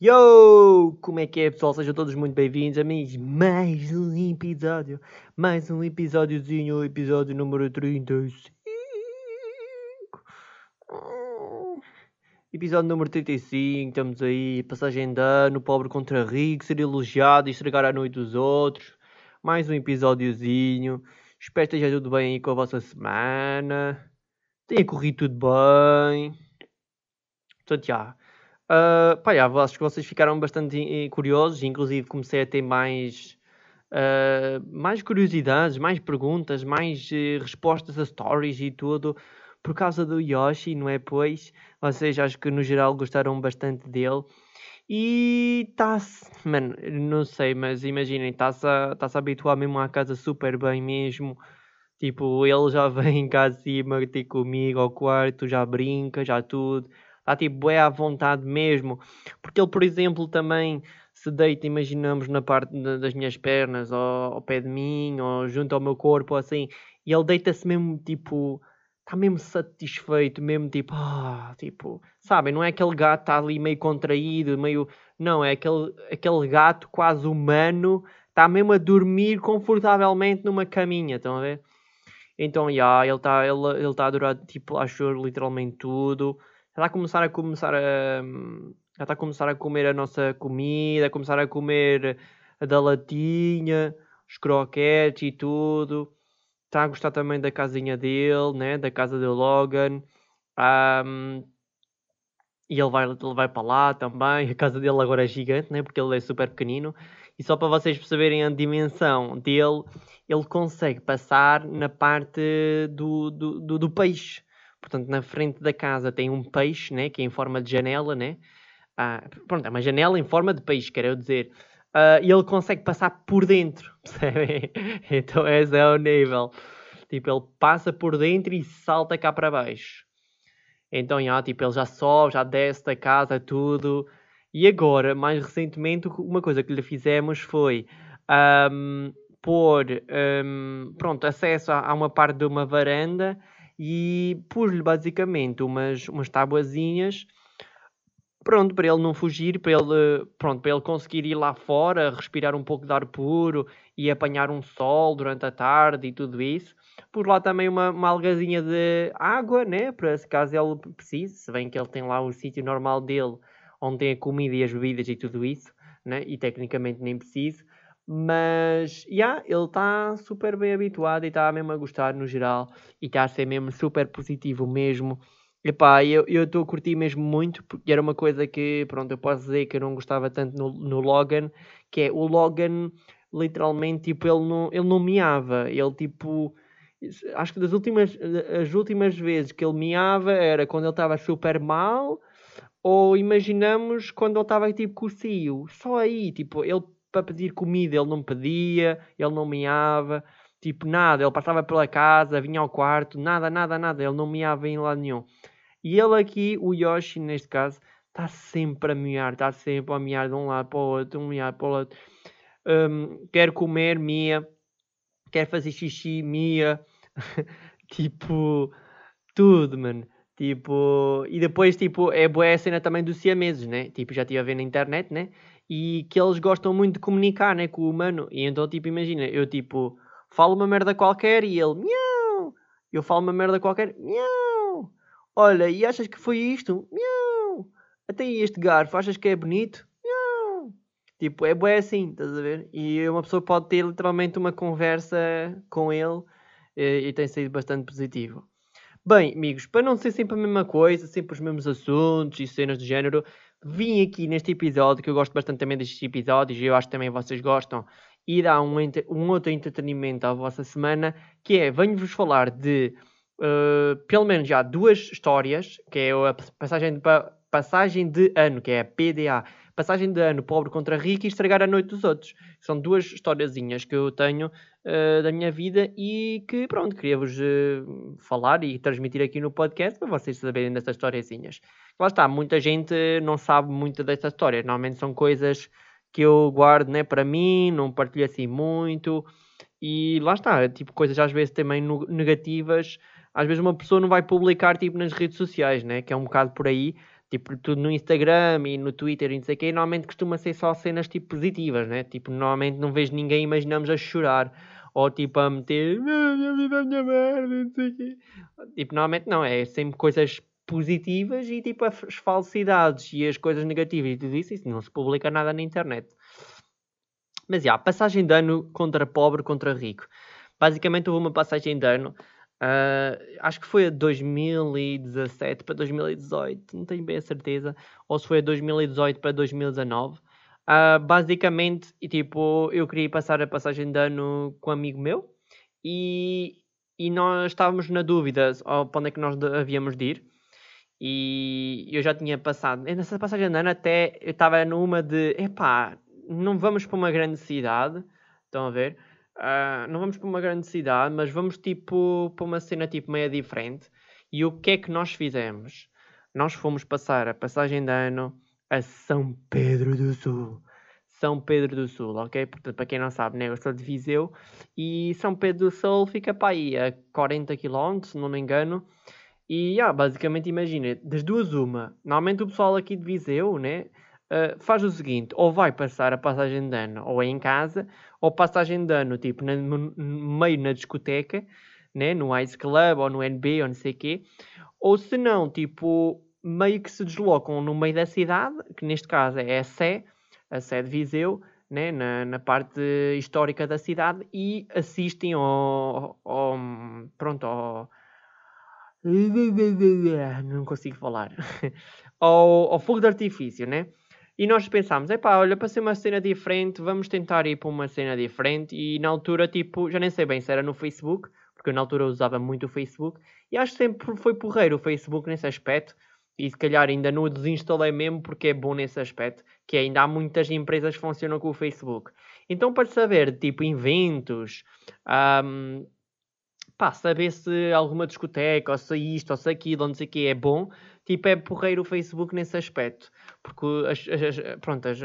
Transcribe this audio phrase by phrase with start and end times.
[0.00, 0.96] Yo!
[1.00, 1.74] Como é que é, pessoal?
[1.74, 5.00] Sejam todos muito bem-vindos a mais um episódio.
[5.36, 8.52] Mais um episódiozinho, episódio número 35.
[12.52, 17.84] Episódio número 35, estamos aí, passagem de ano, pobre contra rico, ser elogiado e estragar
[17.84, 18.96] a noite dos outros.
[19.42, 21.02] Mais um episódiozinho.
[21.40, 24.08] Espero que esteja tudo bem aí com a vossa semana.
[24.68, 26.38] Tenha corrido tudo bem.
[27.66, 28.17] Portanto, já.
[28.70, 33.38] Uh, pá, já, acho que vocês ficaram bastante curiosos, inclusive comecei a ter mais,
[33.92, 39.16] uh, mais curiosidades, mais perguntas, mais uh, respostas a stories e tudo
[39.62, 40.98] por causa do Yoshi, não é?
[40.98, 44.22] Pois vocês acho que no geral gostaram bastante dele.
[44.88, 50.14] E está-se, mano, não sei, mas imaginem, está-se a, tá a habituar mesmo à casa
[50.16, 51.36] super bem mesmo.
[51.98, 56.88] Tipo, ele já vem cá acima ter comigo ao quarto, já brinca, já tudo.
[57.28, 58.98] Está tipo, é à vontade mesmo.
[59.42, 60.82] Porque ele, por exemplo, também
[61.12, 65.74] se deita, imaginamos, na parte das minhas pernas, ou ao pé de mim, ou junto
[65.74, 66.68] ao meu corpo, assim.
[67.04, 68.62] E ele deita-se mesmo, tipo,
[69.00, 73.76] está mesmo satisfeito, mesmo tipo, ah, tipo, sabem, não é aquele gato está ali meio
[73.78, 80.64] contraído, meio, não, é aquele, aquele gato quase humano, está mesmo a dormir confortavelmente numa
[80.64, 81.60] caminha, estão a ver?
[82.38, 86.38] Então, já, yeah, ele está ele, ele tá a durar, tipo, acho literalmente tudo.
[86.78, 88.22] Está a começar a começar a,
[88.96, 92.16] já está a começar a comer a nossa comida, a começar a comer
[92.60, 93.92] da latinha,
[94.28, 96.14] os croquetes e tudo
[96.66, 98.78] está a gostar também da casinha dele, né?
[98.78, 100.04] da casa do Logan.
[100.56, 101.42] Um,
[102.70, 104.48] e ele vai, ele vai para lá também.
[104.48, 105.82] A casa dele agora é gigante, né?
[105.82, 106.94] porque ele é super pequenino.
[107.36, 109.82] E só para vocês perceberem a dimensão dele,
[110.28, 114.46] ele consegue passar na parte do, do, do, do peixe.
[114.80, 117.10] Portanto, na frente da casa tem um peixe, né?
[117.10, 118.36] que é em forma de janela, né?
[118.96, 121.50] Ah, pronto, é uma janela em forma de peixe, quero dizer
[121.94, 124.70] uh, e ele consegue passar por dentro, percebem?
[125.10, 126.50] então esse é o nível.
[127.08, 130.04] Tipo, ele passa por dentro e salta cá para baixo.
[130.92, 134.06] Então, já, tipo, ele já sobe, já desce da casa, tudo.
[134.52, 137.86] E agora, mais recentemente, uma coisa que lhe fizemos foi
[138.70, 139.86] um, pôr,
[140.44, 143.38] um, pronto, acesso a, a, uma parte de uma varanda
[143.78, 147.26] e pus-lhe basicamente umas, umas tabuazinhas
[148.48, 152.54] pronto, para ele não fugir, para ele, pronto, para ele conseguir ir lá fora, respirar
[152.56, 156.74] um pouco de ar puro e apanhar um sol durante a tarde e tudo isso.
[157.12, 159.92] Por lá também uma, uma algazinha de água, né?
[159.92, 163.36] Para se caso ele precise, se bem que ele tem lá o sítio normal dele,
[163.82, 165.70] onde tem a comida e as bebidas e tudo isso,
[166.02, 166.22] né?
[166.26, 167.62] E tecnicamente nem preciso.
[168.10, 172.70] Mas, já, yeah, ele está super bem habituado e está mesmo a gostar no geral.
[173.02, 175.20] E está a ser mesmo super positivo mesmo.
[175.62, 179.42] Epá, eu estou a curtir mesmo muito, porque era uma coisa que, pronto, eu posso
[179.42, 181.50] dizer que eu não gostava tanto no, no Logan,
[181.90, 182.90] que é o Logan,
[183.32, 186.54] literalmente, tipo, ele não, ele não miava, ele, tipo,
[187.34, 188.16] acho que das últimas,
[188.62, 192.18] as últimas vezes que ele miava era quando ele estava super mal,
[192.82, 196.82] ou imaginamos quando ele estava, tipo, com o cio, só aí, tipo, ele,
[197.12, 200.22] para pedir comida, ele não pedia, ele não miava,
[200.60, 204.68] tipo, nada, ele passava pela casa, vinha ao quarto, nada, nada, nada, ele não miava
[204.68, 205.24] em lado nenhum.
[205.82, 210.28] E ele aqui, o Yoshi neste caso, está sempre a miar, está sempre a miar
[210.28, 211.98] de um lado para o outro, um miar para o outro.
[212.66, 214.46] Um, quer comer, mia.
[215.30, 216.80] Quer fazer xixi, mia.
[217.90, 218.72] tipo,
[219.34, 220.06] tudo, mano.
[220.36, 223.90] Tipo, e depois, tipo, é boa a cena também dos siameses, né?
[223.90, 225.30] Tipo, já estive a ver na internet, né?
[225.68, 227.68] E que eles gostam muito de comunicar, né?
[227.68, 228.28] Com o humano.
[228.30, 229.98] E então, tipo, imagina, eu, tipo,
[230.30, 232.54] falo uma merda qualquer e ele, miau.
[232.92, 234.48] Eu falo uma merda qualquer, miau
[235.40, 236.88] Olha, e achas que foi isto?
[236.90, 237.70] Miau.
[238.08, 239.86] Até este garfo, achas que é bonito?
[240.04, 240.72] Miau.
[241.16, 242.68] Tipo, é bem assim, estás a ver?
[242.72, 245.16] E uma pessoa pode ter literalmente uma conversa
[245.70, 246.22] com ele
[246.76, 248.48] e, eh, e tem sido bastante positivo.
[249.06, 252.76] Bem, amigos, para não ser sempre a mesma coisa, sempre os mesmos assuntos e cenas
[252.76, 253.24] do género,
[253.64, 256.92] vim aqui neste episódio, que eu gosto bastante também destes episódios e eu acho que
[256.92, 257.84] também vocês gostam,
[258.26, 258.76] e dar um,
[259.08, 262.94] um outro entretenimento à vossa semana, que é, venho-vos falar de
[263.40, 267.00] uh, pelo menos já duas histórias, que é a passagem de,
[267.50, 269.44] passagem de ano, que é a PDA,
[269.78, 272.34] passagem de ano pobre contra rico e estragar a noite dos outros.
[272.60, 278.16] São duas historiazinhas que eu tenho uh, da minha vida e que, pronto, queria-vos uh,
[278.18, 281.60] falar e transmitir aqui no podcast para vocês saberem dessas historiazinhas.
[281.96, 282.92] Lá está, muita gente
[283.22, 284.64] não sabe muito dessas histórias.
[284.64, 285.70] Normalmente são coisas
[286.12, 289.24] que eu guardo né, para mim, não partilho assim muito.
[289.80, 292.98] E lá está, tipo, coisas às vezes também negativas
[293.38, 296.02] às vezes uma pessoa não vai publicar tipo nas redes sociais, né?
[296.02, 296.96] Que é um bocado por aí.
[297.30, 300.54] Tipo, tudo no Instagram e no Twitter e não sei o quê, normalmente costuma ser
[300.54, 302.02] só cenas tipo positivas, né?
[302.04, 304.52] Tipo, normalmente não vejo ninguém, imaginamos a chorar.
[304.94, 308.18] Ou tipo a meter, minha vida minha merda, não sei o quê.
[308.74, 314.12] Tipo, normalmente não, é sempre coisas positivas e tipo as falsidades e as coisas negativas
[314.12, 316.08] e tudo isso, isso não se publica nada na internet.
[317.48, 320.06] Mas já, passagem de ano contra pobre contra rico.
[320.60, 322.14] Basicamente houve uma passagem de ano
[322.62, 327.76] Uh, acho que foi a 2017 para 2018, não tenho bem a certeza,
[328.08, 330.18] ou se foi a 2018 para 2019.
[330.18, 335.32] Uh, basicamente, tipo, eu queria passar a passagem de ano com um amigo meu
[335.84, 336.56] e,
[336.98, 340.24] e nós estávamos na dúvida para onde é que nós havíamos de ir.
[341.00, 345.96] E eu já tinha passado, nessa passagem de ano até eu estava numa de, epá,
[346.28, 348.02] não vamos para uma grande cidade,
[348.44, 348.98] estão a ver?
[349.38, 353.30] Uh, não vamos para uma grande cidade, mas vamos tipo para uma cena tipo meio
[353.30, 353.88] diferente.
[354.32, 355.88] E o que é que nós fizemos?
[356.34, 358.36] Nós fomos passar a passagem de ano
[358.68, 360.60] a São Pedro do Sul.
[361.06, 362.46] São Pedro do Sul, ok?
[362.46, 364.32] Portanto, para quem não sabe, né, eu sou de Viseu
[364.76, 368.86] e São Pedro do Sul fica para aí a 40 km, se não me engano.
[369.48, 373.86] E yeah, basicamente imagina, das duas uma, normalmente o pessoal aqui de Viseu, né?
[374.30, 377.88] Uh, faz o seguinte, ou vai passar a passagem de ano ou é em casa,
[378.20, 381.44] ou passagem de ano, tipo, na, meio na discoteca,
[381.94, 382.14] né?
[382.14, 384.22] no Ice Club ou no NB ou não sei o quê,
[384.80, 389.38] ou se não, tipo, meio que se deslocam no meio da cidade, que neste caso
[389.38, 390.04] é a Sé,
[390.50, 391.92] a Sé de Viseu, né?
[391.92, 392.80] na, na parte
[393.16, 396.58] histórica da cidade, e assistem ao, ao
[397.16, 397.90] pronto, ao,
[400.44, 401.32] não consigo falar,
[402.20, 403.86] ao, ao fogo de artifício, né?
[404.38, 407.88] E nós pensámos, epá, olha, para ser uma cena diferente, vamos tentar ir para uma
[407.88, 408.76] cena diferente.
[408.76, 411.80] E na altura, tipo, já nem sei bem se era no Facebook, porque eu na
[411.80, 413.20] altura usava muito o Facebook.
[413.50, 415.96] E acho que sempre foi porreiro o Facebook nesse aspecto.
[416.38, 419.42] E se calhar ainda não o desinstalei mesmo porque é bom nesse aspecto.
[419.66, 422.12] Que ainda há muitas empresas que funcionam com o Facebook.
[422.48, 424.62] Então, para saber, tipo, inventos,
[425.44, 425.84] um,
[426.76, 430.10] pá, saber se alguma discoteca, ou se isto, ou se aquilo, ou não sei o
[430.10, 430.70] que é bom,
[431.08, 433.10] tipo, é porreiro o Facebook nesse aspecto.
[433.42, 434.98] Porque as, as, pronto, as,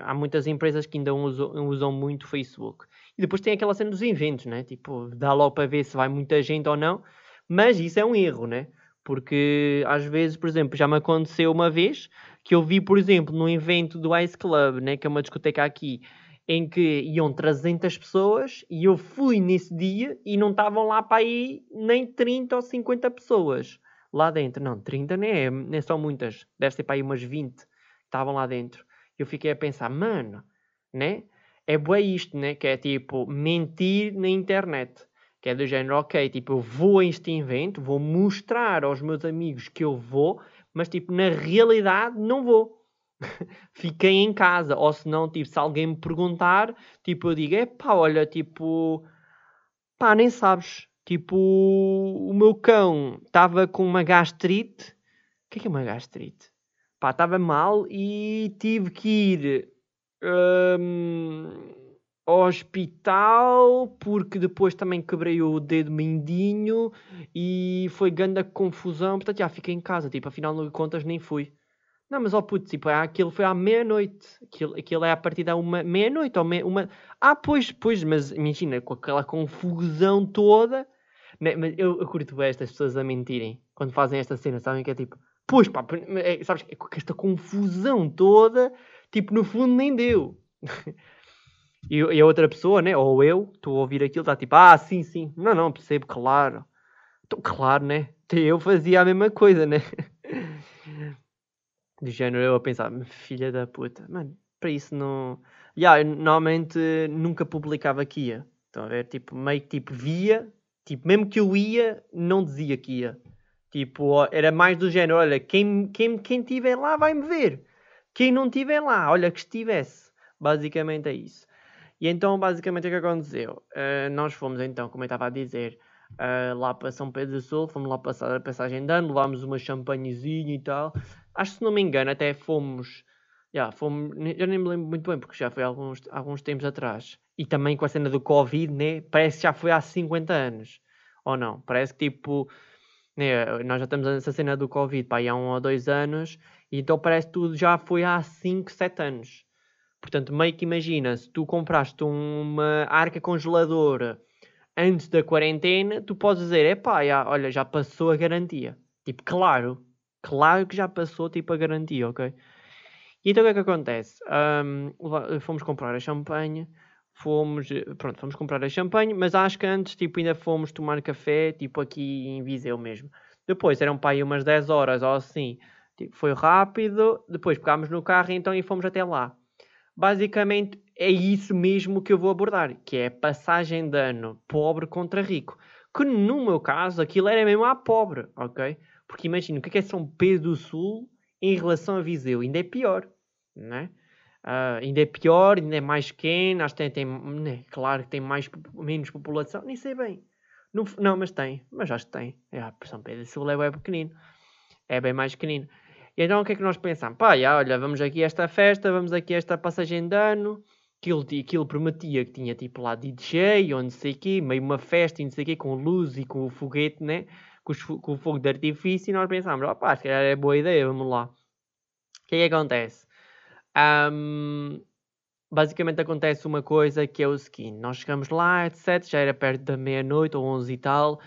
[0.00, 2.86] há muitas empresas que ainda usam, usam muito o Facebook.
[3.16, 4.64] E depois tem aquela cena dos eventos, né?
[4.64, 7.02] Tipo, dá logo para ver se vai muita gente ou não.
[7.48, 8.66] Mas isso é um erro, né?
[9.04, 12.08] Porque às vezes, por exemplo, já me aconteceu uma vez
[12.42, 14.96] que eu vi, por exemplo, num evento do Ice Club, né?
[14.96, 16.00] Que é uma discoteca aqui,
[16.48, 21.18] em que iam 300 pessoas e eu fui nesse dia e não estavam lá para
[21.18, 23.78] aí nem 30 ou 50 pessoas
[24.14, 24.62] lá dentro.
[24.62, 27.66] Não, 30 nem, é, nem são muitas, deve ser para aí umas 20 que
[28.04, 28.84] estavam lá dentro.
[29.18, 30.42] Eu fiquei a pensar, mano,
[30.92, 31.24] né?
[31.66, 32.54] É boa isto, né?
[32.54, 35.04] Que é tipo mentir na internet.
[35.40, 39.24] Que é do género, ok, tipo, eu vou a este evento, vou mostrar aos meus
[39.24, 40.40] amigos que eu vou,
[40.72, 42.82] mas tipo, na realidade não vou.
[43.74, 44.76] Fiquei em casa.
[44.76, 49.04] Ou se não, tipo, se alguém me perguntar, tipo, eu digo, é pá, olha, tipo,
[49.98, 50.88] pá, nem sabes.
[51.04, 54.92] Tipo, o meu cão estava com uma gastrite.
[55.46, 56.50] O que é que é uma gastrite?
[56.98, 59.68] Pá, estava mal e tive que ir
[60.22, 61.50] um,
[62.26, 66.90] ao hospital porque depois também quebrei o dedo mindinho
[67.34, 69.18] e foi grande confusão.
[69.18, 70.08] Portanto, já fiquei em casa.
[70.08, 71.52] Tipo, afinal de contas, nem fui.
[72.10, 74.26] Não, mas ó oh, puto, tipo, é, aquilo foi à meia-noite.
[74.42, 76.88] Aquilo, aquilo é a partir da uma meia-noite ou meia, uma.
[77.20, 80.86] Ah, pois, pois, mas imagina, com aquela confusão toda,
[81.40, 84.82] mas eu, eu curto bem estas pessoas a mentirem quando fazem esta cena, sabem?
[84.82, 85.84] Que é tipo, pois pá,
[86.16, 88.72] é, sabes, é com esta confusão toda,
[89.10, 90.40] tipo, no fundo nem deu.
[91.90, 94.76] e, e, a outra pessoa, né, ou eu, estou a ouvir aquilo, está tipo, ah,
[94.78, 96.64] sim, sim, não, não, percebo, claro.
[97.26, 98.10] Então, claro, né?
[98.32, 99.78] Eu fazia a mesma coisa, né?
[102.00, 105.40] Do género, eu a pensar, filha da puta, mano, para isso não.
[105.76, 108.30] Yeah, eu normalmente nunca publicava aqui.
[108.66, 109.04] Estão a ver?
[109.04, 110.52] Tipo, meio que tipo via,
[110.84, 113.18] Tipo, mesmo que eu ia, não dizia que ia.
[113.70, 117.64] Tipo, era mais do género, olha, quem, quem, quem tiver lá vai-me ver.
[118.12, 120.12] Quem não tiver lá, olha que estivesse.
[120.38, 121.46] Basicamente é isso.
[122.00, 123.62] E então, basicamente, o que aconteceu?
[123.72, 125.78] Uh, nós fomos então, como eu estava a dizer,
[126.12, 129.42] uh, lá para São Pedro do Sul, fomos lá passar a passagem de ano, levámos
[129.42, 130.92] uma champanhezinha e tal.
[131.34, 133.04] Acho que, se não me engano, até fomos...
[133.54, 136.64] Yeah, fomos, eu nem me lembro muito bem, porque já foi há alguns, alguns tempos
[136.64, 139.00] atrás e também com a cena do Covid, né?
[139.02, 140.80] Parece que já foi há 50 anos.
[141.24, 141.60] Ou não?
[141.60, 142.48] Parece que tipo.
[143.16, 146.36] Né, nós já estamos nessa cena do Covid pá, há um ou dois anos,
[146.72, 149.44] e então parece que tudo já foi há 5, 7 anos.
[150.00, 154.20] Portanto, meio que imagina, se tu compraste uma arca congeladora
[154.76, 158.76] antes da quarentena, tu podes dizer, epá, já, olha, já passou a garantia.
[159.04, 159.84] Tipo, claro,
[160.22, 162.32] Claro que já passou, tipo, a garantia, ok?
[163.24, 164.22] E então o que é que acontece?
[164.64, 164.92] Um,
[165.40, 166.68] fomos comprar a champanhe,
[167.14, 171.52] fomos, pronto, fomos comprar a champanhe, mas acho que antes, tipo, ainda fomos tomar café,
[171.52, 173.10] tipo, aqui em Viseu mesmo.
[173.46, 175.58] Depois, eram para aí umas 10 horas ou assim,
[175.96, 179.34] tipo, foi rápido, depois pegámos no carro então e fomos até lá.
[179.96, 185.22] Basicamente, é isso mesmo que eu vou abordar, que é passagem de ano pobre contra
[185.22, 185.56] rico.
[185.96, 188.76] Que no meu caso, aquilo era mesmo a pobre, ok?
[189.06, 191.08] Porque imagina, o que é, que é São Pedro do Sul
[191.40, 192.40] em relação a Viseu?
[192.40, 193.08] Ainda é pior,
[193.56, 193.90] né?
[194.44, 197.64] Uh, ainda é pior, ainda é mais pequeno, acho que tem, tem né?
[197.70, 200.22] claro que tem mais, menos população, nem sei bem.
[200.72, 202.36] No, não, mas tem, mas acho que tem.
[202.52, 204.10] É, São Pedro Sul é bem pequenino,
[204.88, 205.66] é bem mais pequenino.
[206.16, 207.16] E então o que é que nós pensamos?
[207.16, 210.62] Pá, já, olha, vamos aqui a esta festa, vamos aqui a esta passagem de ano.
[211.00, 214.78] Aquilo, aquilo prometia que tinha tipo lá DJ ou não sei o quê, meio uma
[214.78, 217.26] festa e não sei o quê, com luz e com o foguete, né?
[217.62, 219.10] Com, os, com o fogo de artifício.
[219.10, 221.24] E nós pensámos, opá, se calhar é boa ideia, vamos lá.
[221.24, 223.06] O que é que acontece?
[223.76, 224.80] Um,
[225.50, 229.02] basicamente acontece uma coisa que é o seguinte: nós chegamos lá, etc.
[229.04, 231.20] Já era perto da meia-noite ou onze e tal.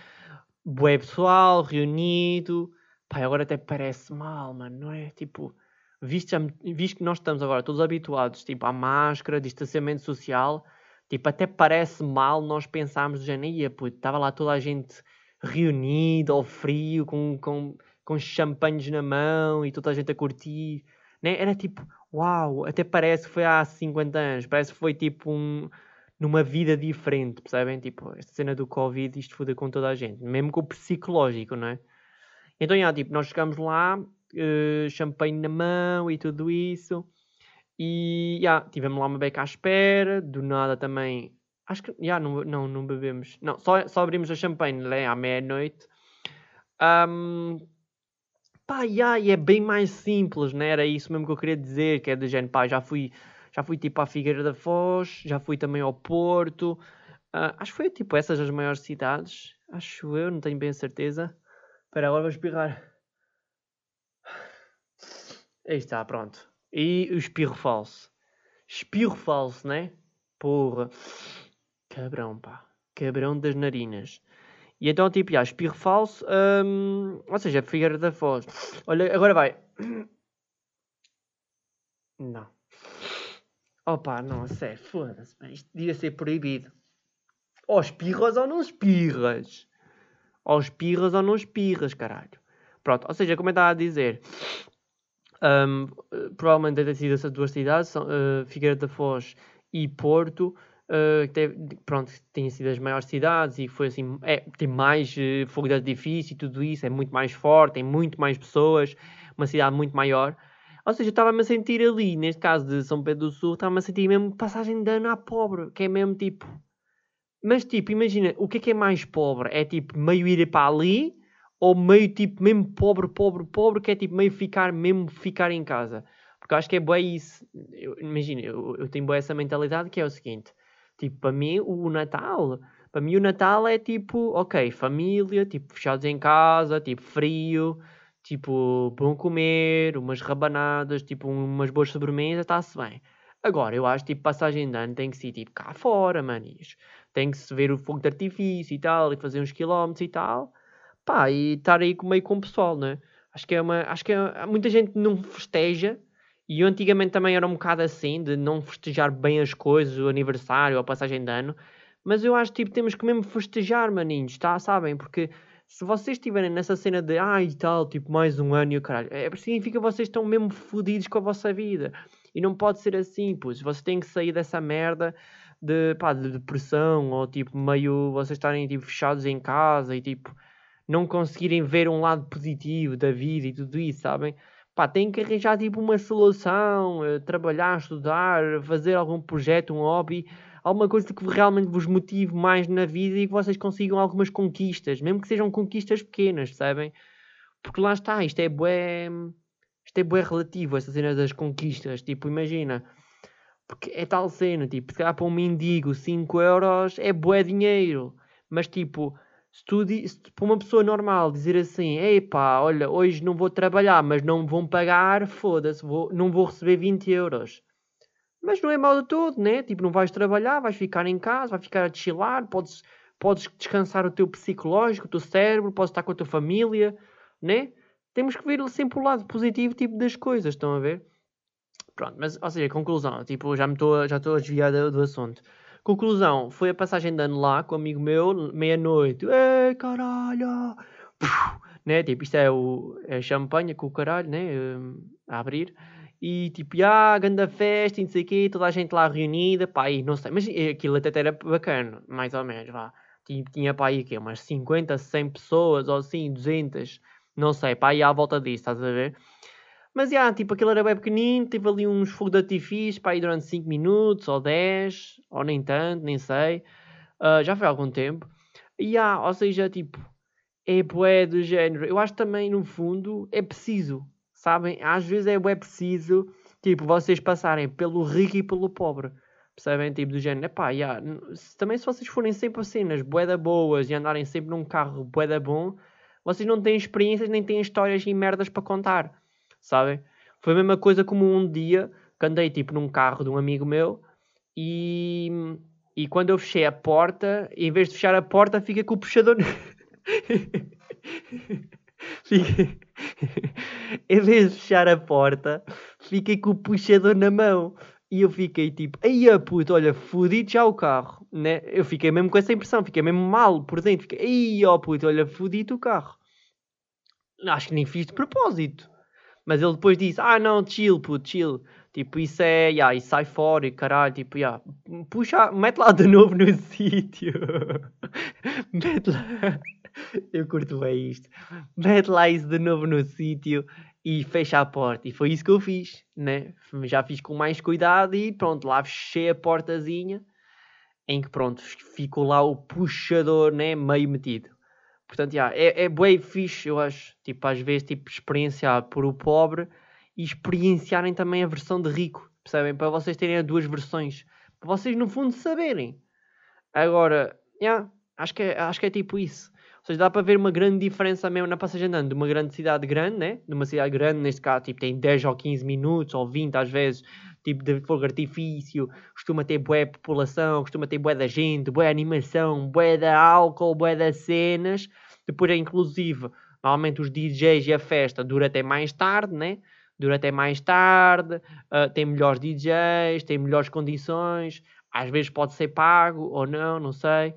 [0.65, 2.71] Bué pessoal reunido
[3.09, 5.09] Pai, agora até parece mal, mano, não é?
[5.11, 5.55] Tipo,
[6.01, 10.65] visto, visto que nós estamos agora todos habituados, tipo, à máscara, distanciamento social,
[11.09, 15.01] tipo, até parece mal nós pensarmos do género, estava lá toda a gente
[15.41, 20.83] reunida, ao frio, com, com, com champanhes na mão e toda a gente a curtir,
[21.21, 21.39] né?
[21.39, 25.69] Era tipo, uau, até parece que foi há 50 anos, parece que foi tipo um,
[26.19, 27.79] numa vida diferente, percebem?
[27.79, 31.55] Tipo, esta cena do Covid, isto foda com toda a gente, mesmo com o psicológico,
[31.55, 31.79] não é?
[32.59, 37.05] Então, já, tipo, nós chegamos lá, uh, champanhe na mão e tudo isso.
[37.77, 40.21] E, já, tivemos lá uma beca à espera.
[40.21, 41.33] Do nada também...
[41.67, 43.37] Acho que, já, não, não, não bebemos.
[43.41, 45.87] Não, só, só abrimos a champanhe né, à meia-noite.
[46.81, 47.57] Um,
[48.67, 50.67] pá, já, e é bem mais simples, né?
[50.67, 53.11] Era isso mesmo que eu queria dizer, que é de género, pá, já fui...
[53.55, 56.73] Já fui tipo à Figueira da Foz, já fui também ao Porto.
[57.35, 59.55] Uh, acho que foi tipo essas as maiores cidades.
[59.71, 61.35] Acho eu, não tenho bem a certeza.
[61.85, 62.83] Espera, agora vou espirrar.
[65.67, 66.47] Aí está, pronto.
[66.71, 68.11] E o espirro falso.
[68.67, 69.91] Espirro falso, né?
[70.37, 70.91] Porra.
[71.89, 72.63] Cabrão, pá.
[72.93, 74.21] Cabrão das narinas.
[74.79, 76.25] E então, tipo, já, espirro falso.
[76.65, 78.45] Hum, ou seja, Figueira da Foz.
[78.85, 79.57] Olha, agora vai.
[82.19, 82.47] Não.
[83.85, 85.35] Opa, não, sério, foda-se.
[85.51, 86.71] Isto devia ser proibido.
[87.67, 89.67] Ou espirras ou não espirras
[90.47, 92.39] ou espirras ou não espirras, caralho.
[92.81, 94.21] Pronto, ou seja, como eu estava a dizer,
[95.43, 95.87] um,
[96.37, 99.35] provavelmente deve ter sido essas duas cidades, são, uh, Figueira da Foz
[99.73, 100.55] e Porto,
[100.89, 105.15] uh, que teve, pronto, têm sido as maiores cidades e foi assim, é, tem mais
[105.17, 108.95] uh, fogo de artifício e tudo isso, é muito mais forte, tem muito mais pessoas,
[109.37, 110.35] uma cidade muito maior.
[110.85, 113.81] Ou seja, estava-me a sentir ali, neste caso de São Pedro do Sul, estava-me a
[113.81, 116.47] sentir mesmo passagem de ano à pobre, que é mesmo tipo,
[117.43, 119.49] mas tipo, imagina, o que é que é mais pobre?
[119.51, 121.15] É tipo meio ir para ali
[121.59, 125.63] ou meio tipo mesmo pobre, pobre, pobre, que é tipo meio ficar, mesmo ficar em
[125.63, 126.03] casa?
[126.39, 127.45] Porque eu acho que é bem isso.
[127.73, 130.53] Eu, imagina, eu, eu tenho bem essa mentalidade que é o seguinte:
[130.97, 132.59] tipo, para mim o Natal,
[132.91, 137.79] para mim o Natal é tipo, ok, família, tipo, fechados em casa, tipo, frio,
[138.23, 143.01] tipo, bom comer, umas rabanadas, tipo, umas boas sobremesas, está-se bem.
[143.43, 146.75] Agora, eu acho tipo passagem de ano tem que ser tipo cá fora, manis
[147.17, 150.07] tem que se ver o fogo de artifício e tal, e fazer uns quilómetros e
[150.07, 150.53] tal,
[151.03, 152.99] pá, e estar aí meio com o pessoal, né?
[153.33, 153.81] Acho que é uma.
[153.83, 155.99] Acho que é, muita gente não festeja,
[156.47, 160.07] e eu antigamente também era um bocado assim, de não festejar bem as coisas, o
[160.07, 161.55] aniversário, a passagem de ano,
[162.03, 164.57] mas eu acho que tipo, temos que mesmo festejar, maninhos, tá?
[164.59, 164.95] Sabem?
[164.95, 165.29] Porque
[165.67, 168.81] se vocês estiverem nessa cena de ai e tal, tipo, mais um ano e o
[168.81, 171.91] caralho, é, significa que vocês estão mesmo fodidos com a vossa vida.
[172.33, 173.61] E não pode ser assim, pois.
[173.61, 175.13] Vocês têm que sair dessa merda
[175.61, 180.33] de, pá, de depressão ou tipo meio vocês estarem tipo, fechados em casa e tipo
[180.87, 184.33] não conseguirem ver um lado positivo da vida e tudo isso, sabem?
[184.77, 190.27] Pá, têm que arranjar tipo uma solução, eh, trabalhar, estudar, fazer algum projeto, um hobby,
[190.63, 195.01] alguma coisa que realmente vos motive mais na vida e que vocês consigam algumas conquistas,
[195.01, 196.93] mesmo que sejam conquistas pequenas, sabem?
[197.63, 199.09] Porque lá está, isto é bué,
[199.83, 202.03] isto é bué relativo, essa cena das conquistas.
[202.03, 202.83] Tipo, imagina,
[203.67, 208.15] porque é tal cena, tipo, se calhar para um mendigo 5 euros é bué dinheiro.
[208.47, 209.17] Mas tipo,
[209.57, 214.03] se tu se, para uma pessoa normal dizer assim, epá, olha, hoje não vou trabalhar,
[214.03, 217.63] mas não me vão pagar, foda-se, não vou receber 20 euros.
[218.39, 219.63] Mas não é mal de todo, né?
[219.63, 222.83] Tipo, não vais trabalhar, vais ficar em casa, vais ficar a chilar, podes,
[223.17, 226.95] podes descansar o teu psicológico, o teu cérebro, podes estar com a tua família,
[227.41, 227.73] né?
[228.13, 231.03] temos que ver sempre o lado positivo tipo, das coisas, estão a ver?
[231.95, 235.41] Pronto, mas, ou seja, conclusão, tipo, já estou já a desviar do, do assunto.
[235.87, 239.25] Conclusão, foi a passagem de ano lá com um amigo meu, meia-noite.
[239.25, 240.75] Ei, caralho!
[241.85, 242.03] Né?
[242.03, 244.51] Tipo, isto é, o, é champanhe com o caralho, né?
[244.51, 245.73] Um, a abrir.
[246.21, 249.65] E tipo, ah, grande festa e não sei o quê, toda a gente lá reunida,
[249.65, 252.91] pá, e não sei, mas aquilo até era bacana, mais ou menos, vá.
[253.53, 254.17] Tinha pá aí quê?
[254.17, 256.99] Umas 50, 100 pessoas, ou assim, 200,
[257.33, 259.15] não sei, pá, aí à volta disso, estás a ver?
[259.97, 263.21] Mas, já, tipo, aquilo era bem pequenino, teve ali uns fogos de artifício para ir
[263.21, 266.63] durante 5 minutos, ou 10, ou nem tanto, nem sei.
[267.19, 268.29] Uh, já foi há algum tempo.
[268.77, 269.99] E, já, ou seja, tipo,
[270.67, 271.83] é bué do género.
[271.83, 274.77] Eu acho também, no fundo, é preciso, sabem?
[274.83, 276.27] Às vezes é bué preciso,
[276.61, 279.11] tipo, vocês passarem pelo rico e pelo pobre.
[279.55, 279.91] Percebem?
[279.91, 281.01] Tipo, do género, epá, yeah,
[281.57, 285.39] também se vocês forem sempre a cenas bué boas e andarem sempre num carro bué
[285.39, 285.75] bom,
[286.23, 289.26] vocês não têm experiências nem têm histórias e merdas para contar
[289.67, 290.01] sabem?
[290.41, 293.65] Foi a mesma coisa como um dia que andei tipo num carro de um amigo
[293.65, 294.01] meu
[294.55, 295.29] e,
[295.95, 298.97] e quando eu fechei a porta, em vez de fechar a porta, fica com o
[298.97, 299.37] puxador.
[304.09, 305.63] em vez de fechar a porta,
[305.99, 307.75] fiquei com o puxador na mão.
[308.09, 311.61] E eu fiquei tipo, aí a puto, olha, fodido já o carro, né?
[311.65, 314.03] Eu fiquei mesmo com essa impressão, fiquei mesmo mal por dentro.
[314.03, 316.15] Fiquei, aí ó puto, olha, fodido o carro.
[317.45, 318.89] Acho que nem fiz de propósito.
[319.47, 321.63] Mas ele depois disse, ah não, chill, puto, chill.
[321.93, 324.61] Tipo, isso é, yeah, isso sai fora e caralho, tipo, yeah,
[325.09, 327.33] puxa, mete lá de novo no sítio.
[328.73, 329.59] mete lá.
[330.33, 331.29] Eu curto bem isto.
[331.77, 333.65] Mete lá isso de novo no sítio
[334.03, 335.07] e fecha a porta.
[335.07, 336.53] E foi isso que eu fiz, né?
[336.83, 340.21] Já fiz com mais cuidado e pronto, lá fechei a portazinha
[341.07, 344.49] em que pronto, ficou lá o puxador, né, meio metido.
[345.07, 347.15] Portanto, yeah, é, é bem fixe, eu acho.
[347.23, 349.67] Tipo, às vezes, tipo, experienciar por o pobre
[350.15, 352.29] e experienciarem também a versão de rico.
[352.43, 352.75] Percebem?
[352.75, 354.25] Para vocês terem as duas versões.
[354.59, 356.01] Para vocês, no fundo, saberem.
[356.73, 359.51] Agora, yeah, acho, que é, acho que é tipo isso.
[359.79, 362.53] Ou seja, dá para ver uma grande diferença mesmo na passagem andando de uma grande
[362.53, 363.39] cidade grande, né?
[363.47, 366.69] De uma cidade grande, neste caso, tipo, tem 10 ou 15 minutos, ou 20 às
[366.69, 367.03] vezes,
[367.47, 372.67] tipo de fogo artifício, costuma ter bué população, costuma ter bué da gente, bué animação,
[372.67, 374.89] bué da álcool, bué das cenas.
[375.25, 376.29] Depois, inclusive,
[376.61, 379.59] normalmente os DJs e a festa dura até mais tarde, né?
[379.97, 385.69] Dura até mais tarde, uh, tem melhores DJs, tem melhores condições, às vezes pode ser
[385.69, 387.33] pago ou não, não sei.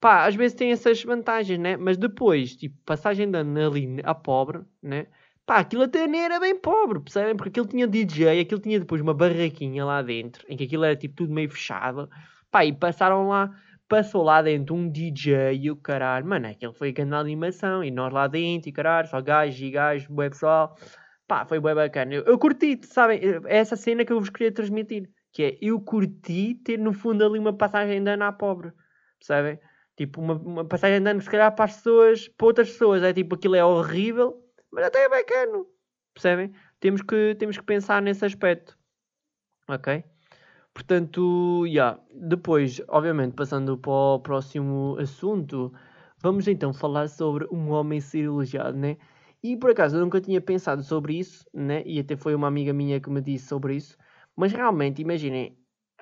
[0.00, 1.76] Pá, às vezes tem essas vantagens, né?
[1.76, 5.08] Mas depois, tipo, passagem de ano ali a pobre, né?
[5.44, 7.36] Pá, aquilo até nem era bem pobre, percebem?
[7.36, 10.96] Porque aquilo tinha DJ, aquilo tinha depois uma barraquinha lá dentro, em que aquilo era
[10.96, 12.08] tipo tudo meio fechado.
[12.50, 13.50] Pá, e passaram lá,
[13.88, 18.12] passou lá dentro um DJ e o caralho, mano, aquilo foi grande animação, e nós
[18.12, 20.76] lá dentro, e caralho, só gajos e gajos, bué pessoal.
[21.26, 22.14] Pá, foi bem bacana.
[22.14, 23.20] Eu, eu curti, sabem?
[23.46, 25.10] É essa cena que eu vos queria transmitir.
[25.32, 28.72] Que é, eu curti ter no fundo ali uma passagem de ano à pobre.
[29.18, 29.58] Percebem?
[29.96, 33.12] Tipo, uma, uma passagem de ano se calhar para as pessoas, para outras pessoas, é
[33.12, 34.41] tipo, aquilo é horrível
[34.72, 35.64] mas até é bacana.
[36.14, 36.52] Percebem?
[36.80, 38.76] Temos que, temos que pensar nesse aspecto.
[39.68, 40.04] Ok?
[40.74, 42.00] Portanto, yeah.
[42.14, 45.72] depois, obviamente, passando para o próximo assunto,
[46.18, 48.96] vamos então falar sobre um homem ser elogiado, né?
[49.42, 51.82] E por acaso eu nunca tinha pensado sobre isso, né?
[51.84, 53.98] E até foi uma amiga minha que me disse sobre isso.
[54.36, 55.58] Mas realmente, imaginem,